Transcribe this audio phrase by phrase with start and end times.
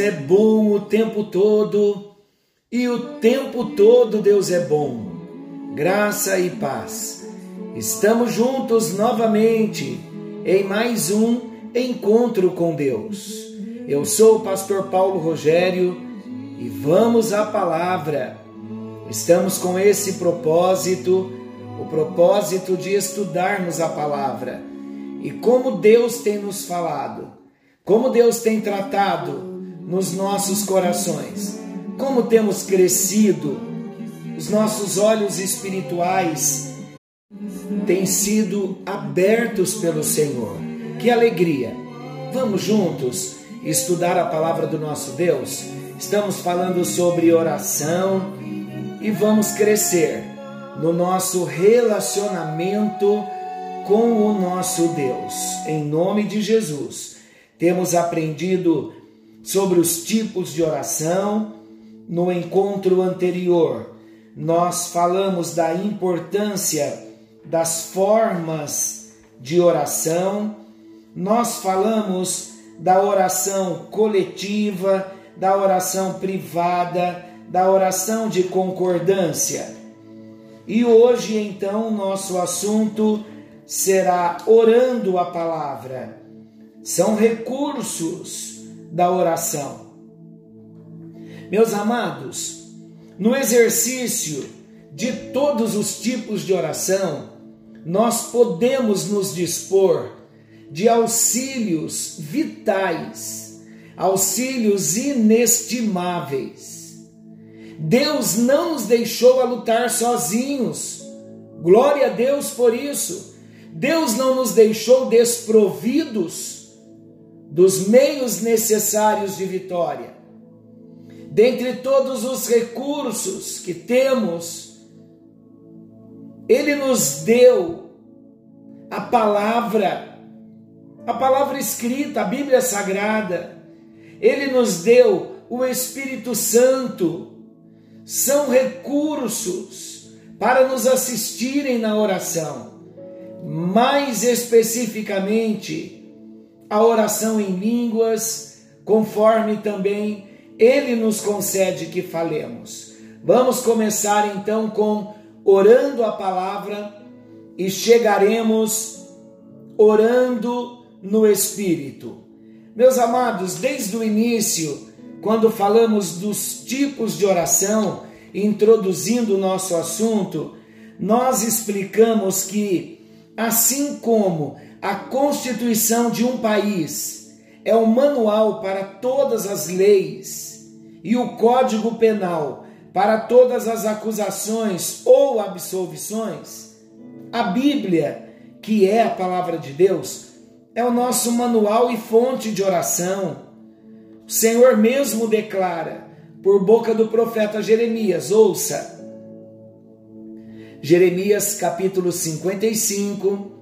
[0.00, 2.12] é bom o tempo todo
[2.72, 5.10] e o tempo todo Deus é bom.
[5.74, 7.28] Graça e paz.
[7.76, 10.00] Estamos juntos novamente
[10.44, 13.54] em mais um encontro com Deus.
[13.86, 16.00] Eu sou o pastor Paulo Rogério
[16.58, 18.38] e vamos à palavra.
[19.10, 21.30] Estamos com esse propósito,
[21.78, 24.62] o propósito de estudarmos a palavra
[25.22, 27.32] e como Deus tem nos falado,
[27.84, 29.49] como Deus tem tratado
[29.90, 31.58] nos nossos corações,
[31.98, 33.60] como temos crescido,
[34.38, 36.74] os nossos olhos espirituais
[37.88, 40.56] têm sido abertos pelo Senhor.
[41.00, 41.74] Que alegria!
[42.32, 45.64] Vamos juntos estudar a palavra do nosso Deus?
[45.98, 48.34] Estamos falando sobre oração
[49.00, 50.22] e vamos crescer
[50.80, 53.24] no nosso relacionamento
[53.88, 55.34] com o nosso Deus.
[55.66, 57.16] Em nome de Jesus,
[57.58, 58.99] temos aprendido
[59.42, 61.52] sobre os tipos de oração
[62.08, 63.90] no encontro anterior.
[64.36, 67.08] Nós falamos da importância
[67.44, 70.56] das formas de oração,
[71.14, 79.76] nós falamos da oração coletiva, da oração privada, da oração de concordância.
[80.66, 83.24] E hoje, então, nosso assunto
[83.66, 86.20] será orando a palavra.
[86.82, 88.49] São recursos
[88.90, 89.90] da oração.
[91.50, 92.68] Meus amados,
[93.18, 94.44] no exercício
[94.92, 97.30] de todos os tipos de oração,
[97.84, 100.12] nós podemos nos dispor
[100.70, 103.60] de auxílios vitais,
[103.96, 107.08] auxílios inestimáveis.
[107.78, 111.02] Deus não nos deixou a lutar sozinhos.
[111.62, 113.34] Glória a Deus por isso.
[113.72, 116.59] Deus não nos deixou desprovidos
[117.50, 120.14] dos meios necessários de vitória.
[121.30, 124.88] Dentre todos os recursos que temos,
[126.48, 127.90] Ele nos deu
[128.90, 130.18] a palavra,
[131.06, 133.58] a palavra escrita, a Bíblia Sagrada.
[134.20, 137.32] Ele nos deu o Espírito Santo.
[138.04, 142.80] São recursos para nos assistirem na oração.
[143.44, 145.99] Mais especificamente,
[146.70, 152.92] a oração em línguas, conforme também ele nos concede que falemos.
[153.24, 155.14] Vamos começar então com
[155.44, 156.94] orando a palavra
[157.58, 159.04] e chegaremos
[159.76, 162.18] orando no Espírito.
[162.76, 164.88] Meus amados, desde o início,
[165.20, 170.54] quando falamos dos tipos de oração, introduzindo o nosso assunto,
[170.98, 173.00] nós explicamos que,
[173.36, 180.70] assim como a constituição de um país é o manual para todas as leis
[181.04, 186.76] e o código penal para todas as acusações ou absolvições,
[187.32, 188.28] a Bíblia,
[188.60, 190.26] que é a palavra de Deus,
[190.74, 193.48] é o nosso manual e fonte de oração.
[194.26, 196.08] O Senhor mesmo declara,
[196.42, 198.98] por boca do profeta Jeremias, ouça.
[200.82, 203.59] Jeremias capítulo 55,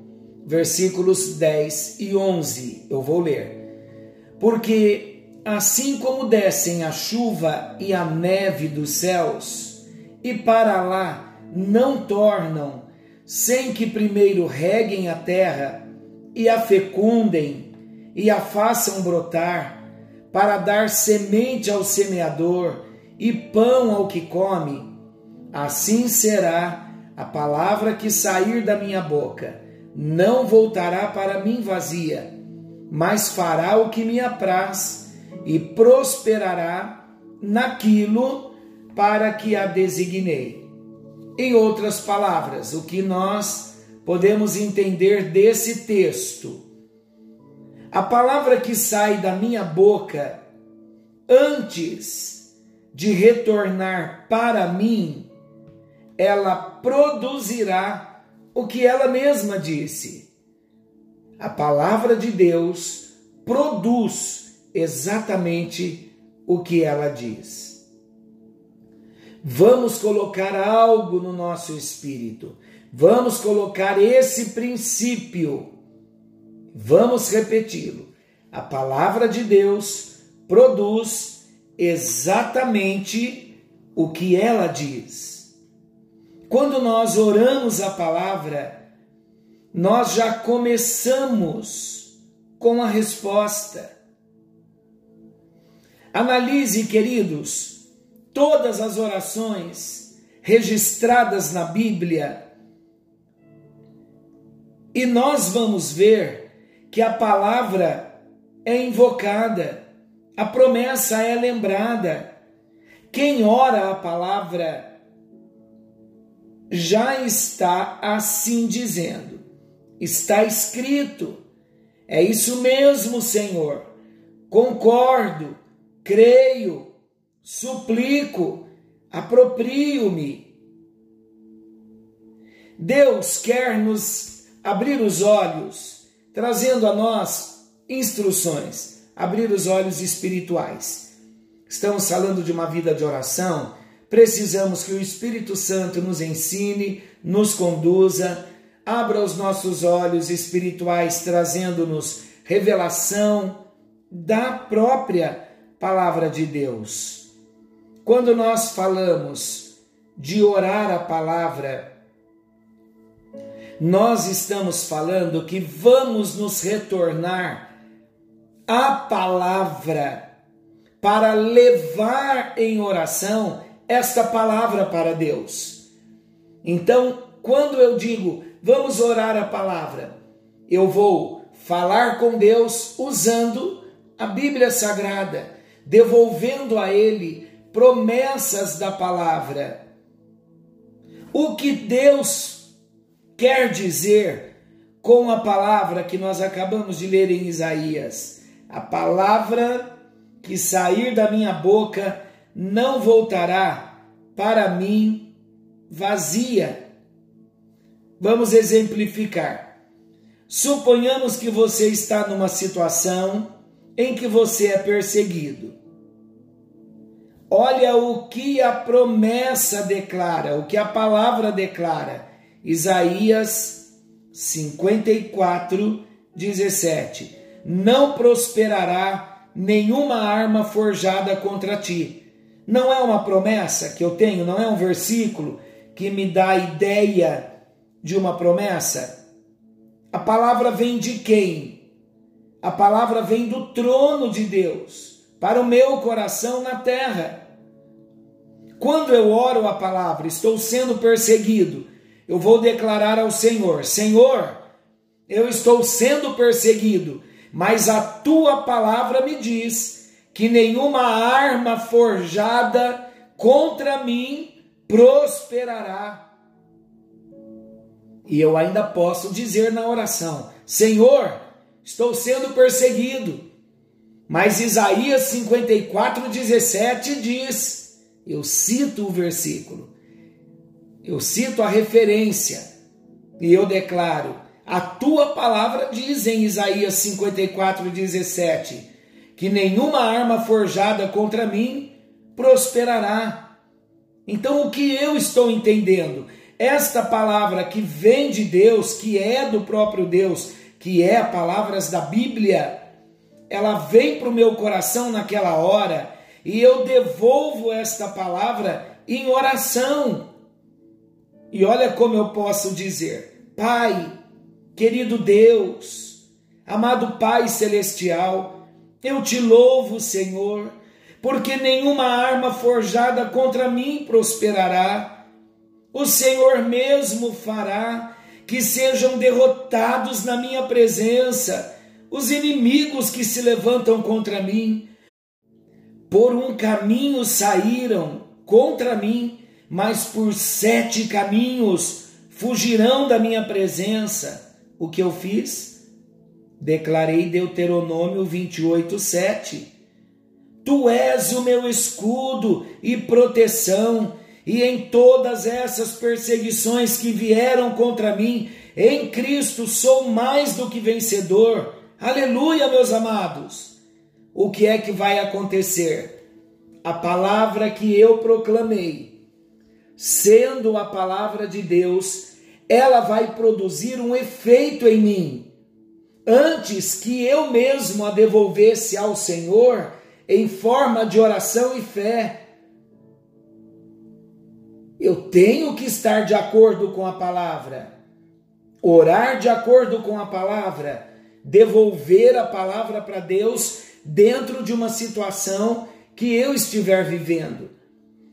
[0.48, 2.86] versículos 10 e 11.
[2.88, 4.32] Eu vou ler.
[4.40, 9.86] Porque assim como descem a chuva e a neve dos céus,
[10.24, 12.84] e para lá não tornam,
[13.26, 15.86] sem que primeiro reguem a terra
[16.34, 17.74] e a fecundem
[18.16, 19.84] e a façam brotar,
[20.32, 22.86] para dar semente ao semeador
[23.18, 24.98] e pão ao que come,
[25.52, 29.67] assim será a palavra que sair da minha boca.
[30.00, 32.32] Não voltará para mim vazia,
[32.88, 35.12] mas fará o que me apraz
[35.44, 37.04] e prosperará
[37.42, 38.54] naquilo
[38.94, 40.64] para que a designei.
[41.36, 46.62] Em outras palavras, o que nós podemos entender desse texto?
[47.90, 50.40] A palavra que sai da minha boca
[51.28, 52.54] antes
[52.94, 55.28] de retornar para mim,
[56.16, 58.07] ela produzirá
[58.58, 60.36] o que ela mesma disse.
[61.38, 63.12] A palavra de Deus
[63.44, 66.12] produz exatamente
[66.44, 67.88] o que ela diz.
[69.44, 72.56] Vamos colocar algo no nosso espírito.
[72.92, 75.74] Vamos colocar esse princípio.
[76.74, 78.08] Vamos repeti-lo.
[78.50, 80.16] A palavra de Deus
[80.48, 81.46] produz
[81.78, 83.62] exatamente
[83.94, 85.37] o que ela diz.
[86.48, 88.90] Quando nós oramos a palavra,
[89.72, 92.18] nós já começamos
[92.58, 93.96] com a resposta.
[96.12, 97.86] Analise, queridos,
[98.32, 102.48] todas as orações registradas na Bíblia,
[104.94, 108.20] e nós vamos ver que a palavra
[108.64, 109.86] é invocada,
[110.36, 112.34] a promessa é lembrada.
[113.12, 114.87] Quem ora a palavra
[116.70, 119.40] já está assim dizendo,
[120.00, 121.38] está escrito.
[122.06, 123.86] É isso mesmo, Senhor.
[124.48, 125.56] Concordo,
[126.02, 126.92] creio,
[127.42, 128.66] suplico,
[129.10, 130.48] aproprio-me.
[132.78, 141.18] Deus quer nos abrir os olhos, trazendo a nós instruções, abrir os olhos espirituais.
[141.68, 143.74] Estamos falando de uma vida de oração,
[144.10, 148.46] precisamos que o Espírito Santo nos ensine, nos conduza,
[148.84, 153.66] abra os nossos olhos espirituais, trazendo-nos revelação
[154.10, 157.30] da própria palavra de Deus.
[158.04, 159.76] Quando nós falamos
[160.16, 161.92] de orar a palavra,
[163.78, 167.76] nós estamos falando que vamos nos retornar
[168.66, 170.30] à palavra
[171.00, 175.90] para levar em oração esta palavra para Deus.
[176.62, 180.18] Então, quando eu digo vamos orar a palavra,
[180.68, 183.84] eu vou falar com Deus usando
[184.18, 185.56] a Bíblia Sagrada,
[185.86, 189.86] devolvendo a Ele promessas da palavra.
[191.32, 192.74] O que Deus
[193.36, 194.56] quer dizer
[195.00, 198.42] com a palavra que nós acabamos de ler em Isaías?
[198.68, 199.96] A palavra
[200.42, 202.27] que sair da minha boca
[202.60, 204.02] não voltará
[204.34, 205.32] para mim
[205.88, 206.90] vazia.
[208.20, 209.78] Vamos exemplificar.
[210.48, 213.54] Suponhamos que você está numa situação
[213.96, 215.72] em que você é perseguido.
[217.48, 222.26] Olha o que a promessa declara, o que a palavra declara.
[222.64, 223.94] Isaías
[224.32, 227.38] 54, 17.
[227.64, 232.27] Não prosperará nenhuma arma forjada contra ti.
[232.68, 235.58] Não é uma promessa que eu tenho, não é um versículo
[235.96, 237.50] que me dá a ideia
[238.02, 239.26] de uma promessa.
[240.12, 241.94] A palavra vem de quem?
[242.60, 247.48] A palavra vem do trono de Deus para o meu coração na terra.
[248.78, 251.86] Quando eu oro a palavra, estou sendo perseguido,
[252.28, 254.58] eu vou declarar ao Senhor: Senhor,
[255.26, 259.97] eu estou sendo perseguido, mas a tua palavra me diz
[260.32, 264.50] que nenhuma arma forjada contra mim
[264.86, 266.32] prosperará.
[268.26, 271.40] E eu ainda posso dizer na oração: Senhor,
[271.82, 273.50] estou sendo perseguido,
[274.28, 277.78] mas Isaías 54, 17 diz:
[278.28, 279.88] eu cito o versículo,
[281.02, 282.62] eu cito a referência,
[283.40, 288.97] e eu declaro: a tua palavra diz em Isaías 54, 17,
[289.38, 291.92] que nenhuma arma forjada contra mim
[292.34, 293.56] prosperará.
[294.26, 296.26] Então, o que eu estou entendendo?
[296.58, 302.00] Esta palavra que vem de Deus, que é do próprio Deus, que é palavras da
[302.00, 302.82] Bíblia,
[303.48, 306.12] ela vem para o meu coração naquela hora
[306.44, 310.30] e eu devolvo esta palavra em oração.
[311.52, 314.18] E olha como eu posso dizer: Pai,
[314.74, 316.28] querido Deus,
[316.66, 318.57] amado Pai celestial,
[319.02, 320.72] eu te louvo, Senhor,
[321.22, 325.26] porque nenhuma arma forjada contra mim prosperará.
[325.92, 331.76] O Senhor mesmo fará que sejam derrotados na minha presença
[332.10, 334.88] os inimigos que se levantam contra mim.
[336.08, 344.56] Por um caminho saíram contra mim, mas por sete caminhos fugirão da minha presença.
[344.78, 345.77] O que eu fiz?
[346.60, 349.72] Declarei Deuteronômio 28, 7.
[350.64, 358.16] Tu és o meu escudo e proteção, e em todas essas perseguições que vieram contra
[358.16, 361.74] mim, em Cristo sou mais do que vencedor.
[362.00, 363.78] Aleluia, meus amados.
[364.34, 366.30] O que é que vai acontecer?
[366.84, 369.26] A palavra que eu proclamei,
[369.96, 372.34] sendo a palavra de Deus,
[372.68, 375.47] ela vai produzir um efeito em mim.
[376.28, 379.92] Antes que eu mesmo a devolvesse ao Senhor
[380.28, 382.42] em forma de oração e fé,
[385.00, 387.98] eu tenho que estar de acordo com a palavra
[388.80, 391.08] orar de acordo com a palavra,
[391.44, 397.70] devolver a palavra para Deus dentro de uma situação que eu estiver vivendo.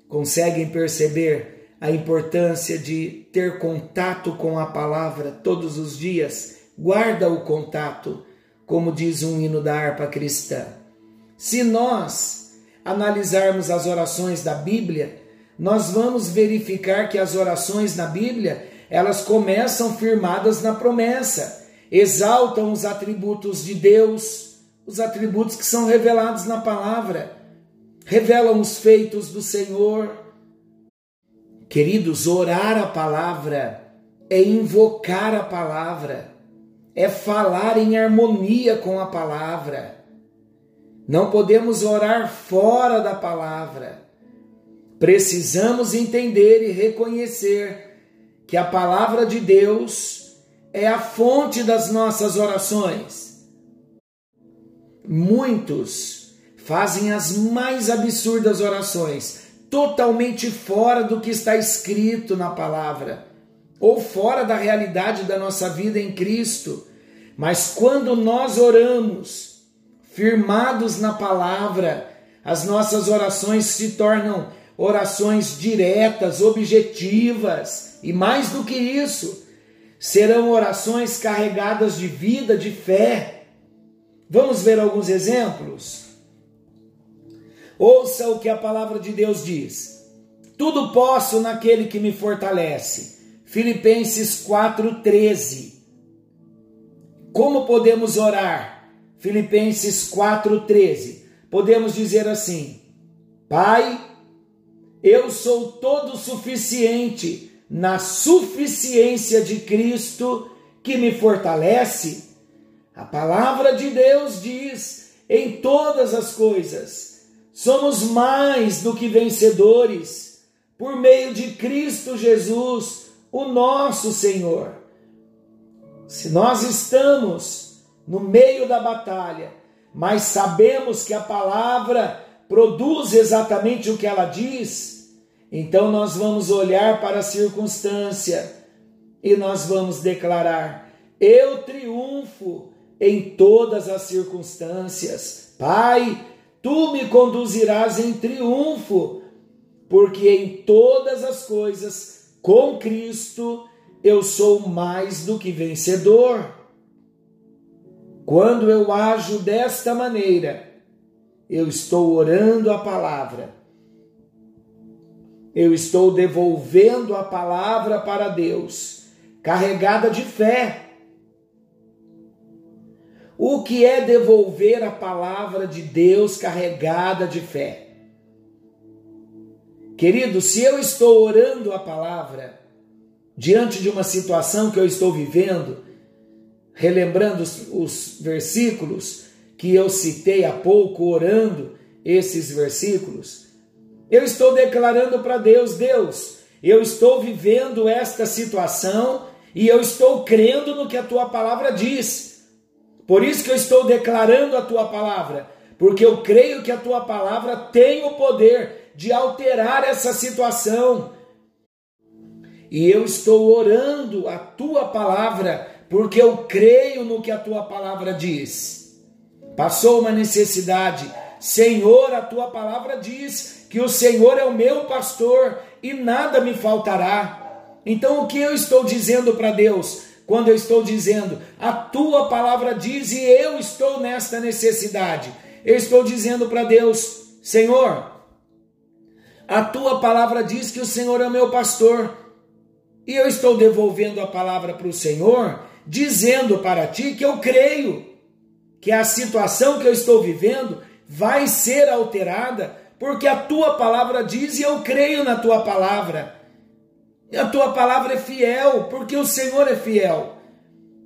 [0.07, 6.64] Conseguem perceber a importância de ter contato com a palavra todos os dias?
[6.77, 8.25] Guarda o contato,
[8.65, 10.65] como diz um hino da harpa cristã.
[11.37, 12.53] Se nós
[12.83, 15.21] analisarmos as orações da Bíblia,
[15.57, 22.85] nós vamos verificar que as orações na Bíblia elas começam firmadas na promessa, exaltam os
[22.85, 27.35] atributos de Deus, os atributos que são revelados na palavra,
[28.05, 30.11] revelam os feitos do Senhor.
[31.67, 33.81] Queridos, orar a palavra
[34.29, 36.34] é invocar a palavra,
[36.95, 40.05] é falar em harmonia com a palavra.
[41.07, 44.05] Não podemos orar fora da palavra.
[44.97, 47.99] Precisamos entender e reconhecer
[48.47, 50.37] que a palavra de Deus
[50.71, 53.45] é a fonte das nossas orações.
[55.07, 63.27] Muitos fazem as mais absurdas orações, totalmente fora do que está escrito na palavra,
[63.79, 66.87] ou fora da realidade da nossa vida em Cristo.
[67.37, 69.63] Mas quando nós oramos,
[70.13, 72.09] firmados na palavra,
[72.43, 79.45] as nossas orações se tornam orações diretas, objetivas, e mais do que isso,
[79.99, 83.45] serão orações carregadas de vida, de fé.
[84.29, 86.05] Vamos ver alguns exemplos?
[87.77, 90.05] Ouça o que a palavra de Deus diz.
[90.57, 93.14] Tudo posso naquele que me fortalece.
[93.45, 95.75] Filipenses 4:13.
[97.31, 98.91] Como podemos orar?
[99.19, 101.23] Filipenses 4:13.
[101.49, 102.81] Podemos dizer assim:
[103.47, 103.99] Pai,
[105.01, 110.49] eu sou todo suficiente na suficiência de Cristo
[110.83, 112.25] que me fortalece.
[112.95, 120.43] A palavra de Deus diz em todas as coisas: somos mais do que vencedores
[120.77, 124.71] por meio de Cristo Jesus, o nosso Senhor.
[126.07, 129.51] Se nós estamos no meio da batalha,
[129.93, 135.13] mas sabemos que a palavra produz exatamente o que ela diz,
[135.51, 138.55] então nós vamos olhar para a circunstância
[139.21, 140.89] e nós vamos declarar:
[141.19, 142.69] Eu triunfo
[143.01, 145.53] em todas as circunstâncias.
[145.59, 146.25] Pai,
[146.61, 149.23] tu me conduzirás em triunfo,
[149.89, 152.14] porque em todas as coisas,
[152.45, 153.67] com Cristo,
[154.03, 156.53] eu sou mais do que vencedor.
[158.25, 160.71] Quando eu ajo desta maneira,
[161.49, 163.65] eu estou orando a palavra
[165.55, 169.05] eu estou devolvendo a palavra para Deus,
[169.41, 170.81] carregada de fé.
[173.37, 177.84] O que é devolver a palavra de Deus carregada de fé?
[179.97, 182.59] Querido, se eu estou orando a palavra
[183.37, 185.77] diante de uma situação que eu estou vivendo,
[186.73, 189.25] relembrando os, os versículos
[189.57, 193.45] que eu citei há pouco, orando esses versículos,
[194.11, 200.75] eu estou declarando para Deus: Deus, eu estou vivendo esta situação e eu estou crendo
[200.75, 202.43] no que a tua palavra diz.
[203.07, 207.01] Por isso que eu estou declarando a tua palavra, porque eu creio que a tua
[207.01, 211.13] palavra tem o poder de alterar essa situação.
[212.71, 218.13] E eu estou orando a tua palavra, porque eu creio no que a tua palavra
[218.13, 219.01] diz.
[219.55, 221.09] Passou uma necessidade,
[221.39, 226.53] Senhor, a tua palavra diz que o Senhor é o meu pastor e nada me
[226.53, 227.41] faltará.
[227.85, 230.03] Então, o que eu estou dizendo para Deus?
[230.25, 235.31] Quando eu estou dizendo, a tua palavra diz e eu estou nesta necessidade,
[235.63, 238.14] eu estou dizendo para Deus: Senhor,
[239.47, 242.15] a tua palavra diz que o Senhor é meu pastor,
[243.05, 248.05] e eu estou devolvendo a palavra para o Senhor, dizendo para ti que eu creio
[248.81, 254.57] que a situação que eu estou vivendo vai ser alterada, porque a tua palavra diz
[254.57, 256.35] e eu creio na tua palavra.
[257.31, 260.37] E a tua palavra é fiel, porque o Senhor é fiel.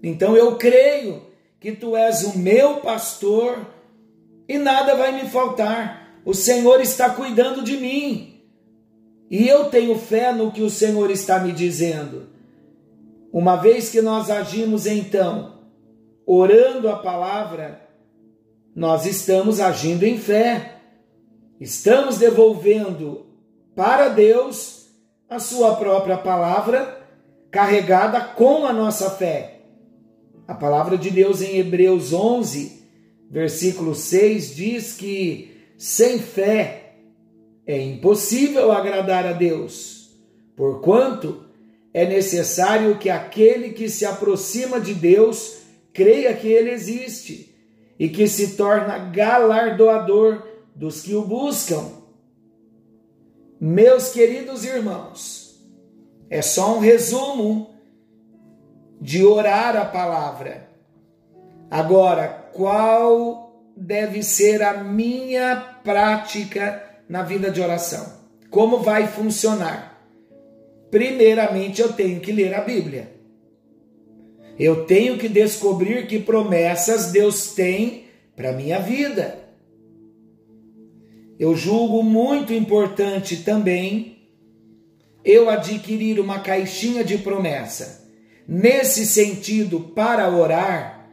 [0.01, 1.23] Então eu creio
[1.59, 3.65] que tu és o meu pastor
[4.47, 6.19] e nada vai me faltar.
[6.25, 8.28] O Senhor está cuidando de mim.
[9.29, 12.29] E eu tenho fé no que o Senhor está me dizendo.
[13.31, 15.59] Uma vez que nós agimos então,
[16.25, 17.87] orando a palavra,
[18.75, 20.77] nós estamos agindo em fé.
[21.59, 23.27] Estamos devolvendo
[23.75, 24.87] para Deus
[25.29, 27.05] a sua própria palavra,
[27.51, 29.61] carregada com a nossa fé.
[30.47, 32.83] A palavra de Deus em Hebreus 11,
[33.29, 36.78] versículo 6 diz que sem fé
[37.71, 40.09] é impossível agradar a Deus,
[40.55, 41.45] porquanto
[41.93, 45.59] é necessário que aquele que se aproxima de Deus
[45.93, 47.55] creia que ele existe
[47.99, 51.91] e que se torna galardoador dos que o buscam.
[53.61, 55.63] Meus queridos irmãos,
[56.27, 57.75] é só um resumo
[58.99, 60.67] de orar a palavra.
[61.69, 68.13] Agora, qual deve ser a minha prática na vida de oração?
[68.51, 69.99] Como vai funcionar?
[70.91, 73.11] Primeiramente, eu tenho que ler a Bíblia.
[74.57, 79.39] Eu tenho que descobrir que promessas Deus tem para minha vida.
[81.39, 84.17] Eu julgo muito importante também
[85.23, 88.07] eu adquirir uma caixinha de promessa.
[88.47, 91.07] Nesse sentido, para orar,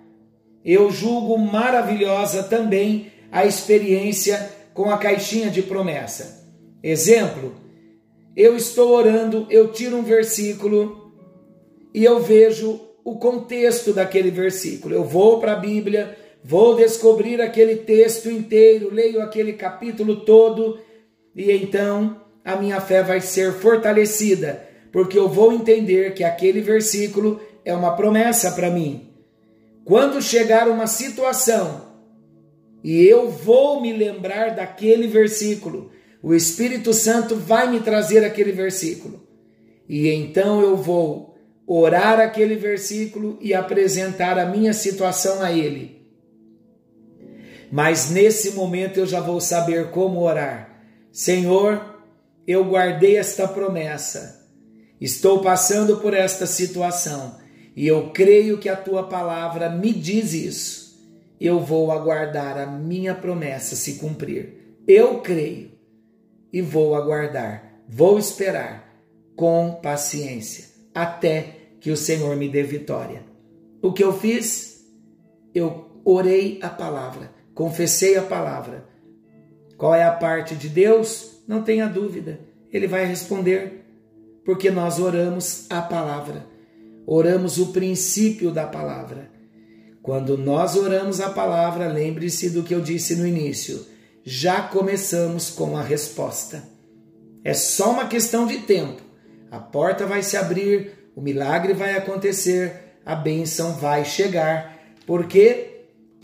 [0.64, 6.46] eu julgo maravilhosa também a experiência com a caixinha de promessa.
[6.82, 7.54] Exemplo,
[8.36, 11.14] eu estou orando, eu tiro um versículo
[11.94, 14.94] e eu vejo o contexto daquele versículo.
[14.94, 20.78] Eu vou para a Bíblia, vou descobrir aquele texto inteiro, leio aquele capítulo todo
[21.34, 24.62] e então a minha fé vai ser fortalecida,
[24.92, 29.08] porque eu vou entender que aquele versículo é uma promessa para mim.
[29.86, 31.85] Quando chegar uma situação
[32.86, 35.90] e eu vou me lembrar daquele versículo,
[36.22, 39.26] o Espírito Santo vai me trazer aquele versículo.
[39.88, 45.96] E então eu vou orar aquele versículo e apresentar a minha situação a ele
[47.70, 50.80] mas nesse momento eu já vou saber como orar.
[51.10, 52.02] Senhor,
[52.46, 54.46] eu guardei esta promessa,
[55.00, 57.36] estou passando por esta situação
[57.74, 60.85] e eu creio que a tua palavra me diz isso.
[61.40, 64.76] Eu vou aguardar a minha promessa se cumprir.
[64.86, 65.72] Eu creio
[66.52, 69.02] e vou aguardar, vou esperar
[69.34, 73.22] com paciência até que o Senhor me dê vitória.
[73.82, 74.84] O que eu fiz?
[75.54, 78.84] Eu orei a palavra confessei a palavra.
[79.78, 81.42] Qual é a parte de Deus?
[81.48, 82.38] Não tenha dúvida,
[82.70, 83.84] ele vai responder,
[84.44, 86.46] porque nós oramos a palavra,
[87.06, 89.30] oramos o princípio da palavra.
[90.06, 93.84] Quando nós oramos a palavra, lembre-se do que eu disse no início,
[94.24, 96.62] já começamos com a resposta.
[97.44, 99.02] É só uma questão de tempo.
[99.50, 104.78] A porta vai se abrir, o milagre vai acontecer, a bênção vai chegar.
[105.04, 105.76] Por quê?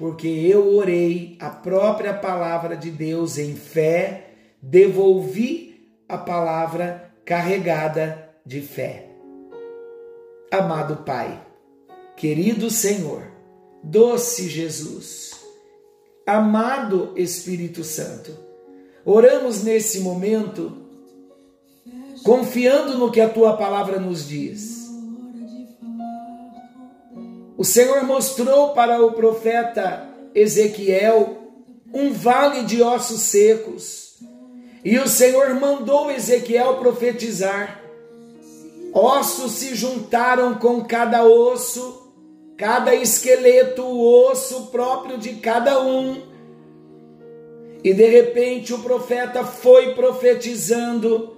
[0.02, 8.60] porque eu orei a própria palavra de Deus em fé, devolvi a palavra carregada de
[8.60, 9.10] fé.
[10.50, 11.40] Amado Pai,
[12.16, 13.22] querido Senhor,
[13.82, 15.32] doce Jesus,
[16.26, 18.36] amado Espírito Santo,
[19.04, 20.76] oramos nesse momento
[22.22, 24.82] confiando no que a tua palavra nos diz
[27.62, 31.38] o Senhor mostrou para o profeta Ezequiel
[31.94, 34.14] um vale de ossos secos.
[34.84, 37.80] E o Senhor mandou Ezequiel profetizar.
[38.92, 42.01] Ossos se juntaram com cada osso,
[42.62, 46.22] cada esqueleto, o osso próprio de cada um.
[47.82, 51.36] E de repente o profeta foi profetizando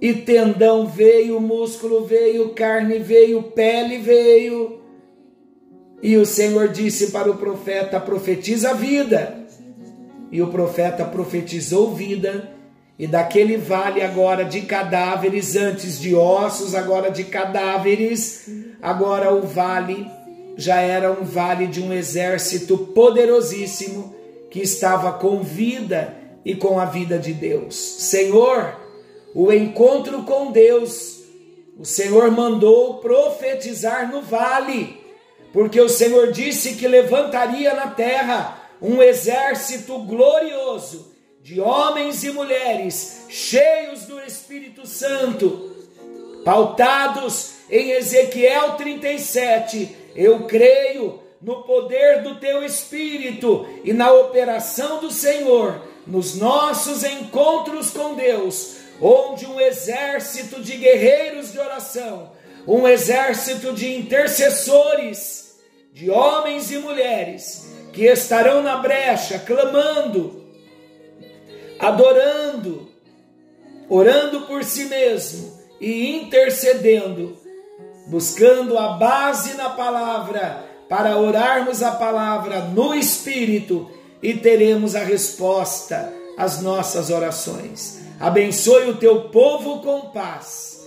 [0.00, 4.78] e tendão veio, músculo veio, carne veio, pele veio.
[6.00, 9.48] E o Senhor disse para o profeta: profetiza a vida.
[10.30, 12.52] E o profeta profetizou vida,
[12.98, 18.48] e daquele vale agora de cadáveres, antes de ossos, agora de cadáveres,
[18.80, 20.10] agora o vale
[20.56, 24.14] já era um vale de um exército poderosíssimo
[24.50, 27.76] que estava com vida e com a vida de Deus.
[27.76, 28.74] Senhor,
[29.34, 31.20] o encontro com Deus,
[31.78, 34.98] o Senhor mandou profetizar no vale,
[35.52, 41.15] porque o Senhor disse que levantaria na terra um exército glorioso
[41.46, 45.76] de homens e mulheres cheios do Espírito Santo,
[46.44, 49.96] pautados em Ezequiel 37.
[50.16, 57.90] Eu creio no poder do teu Espírito e na operação do Senhor nos nossos encontros
[57.90, 62.32] com Deus, onde um exército de guerreiros de oração,
[62.66, 65.60] um exército de intercessores,
[65.92, 70.45] de homens e mulheres que estarão na brecha, clamando,
[71.78, 72.88] adorando,
[73.88, 77.36] orando por si mesmo e intercedendo,
[78.06, 83.90] buscando a base na palavra para orarmos a palavra no Espírito
[84.22, 88.00] e teremos a resposta às nossas orações.
[88.18, 90.86] Abençoe o teu povo com paz.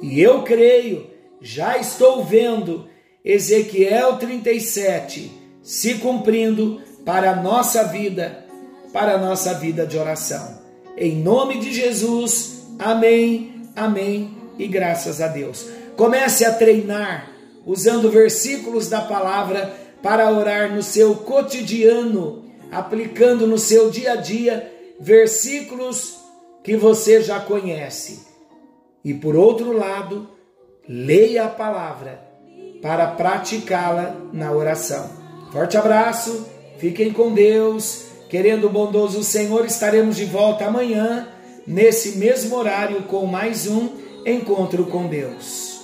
[0.00, 2.88] E eu creio, já estou vendo
[3.24, 5.30] Ezequiel 37
[5.62, 8.45] se cumprindo para a nossa vida,
[8.96, 10.58] para a nossa vida de oração.
[10.96, 15.66] Em nome de Jesus, amém, amém e graças a Deus.
[15.98, 17.30] Comece a treinar
[17.66, 19.70] usando versículos da palavra
[20.02, 26.16] para orar no seu cotidiano aplicando no seu dia a dia versículos
[26.64, 28.26] que você já conhece.
[29.04, 30.26] E por outro lado,
[30.88, 32.18] leia a palavra
[32.80, 35.10] para praticá-la na oração.
[35.52, 36.46] Forte abraço,
[36.78, 38.05] fiquem com Deus.
[38.28, 41.28] Querendo o bondoso Senhor, estaremos de volta amanhã,
[41.66, 43.90] nesse mesmo horário, com mais um
[44.24, 45.80] encontro com Deus.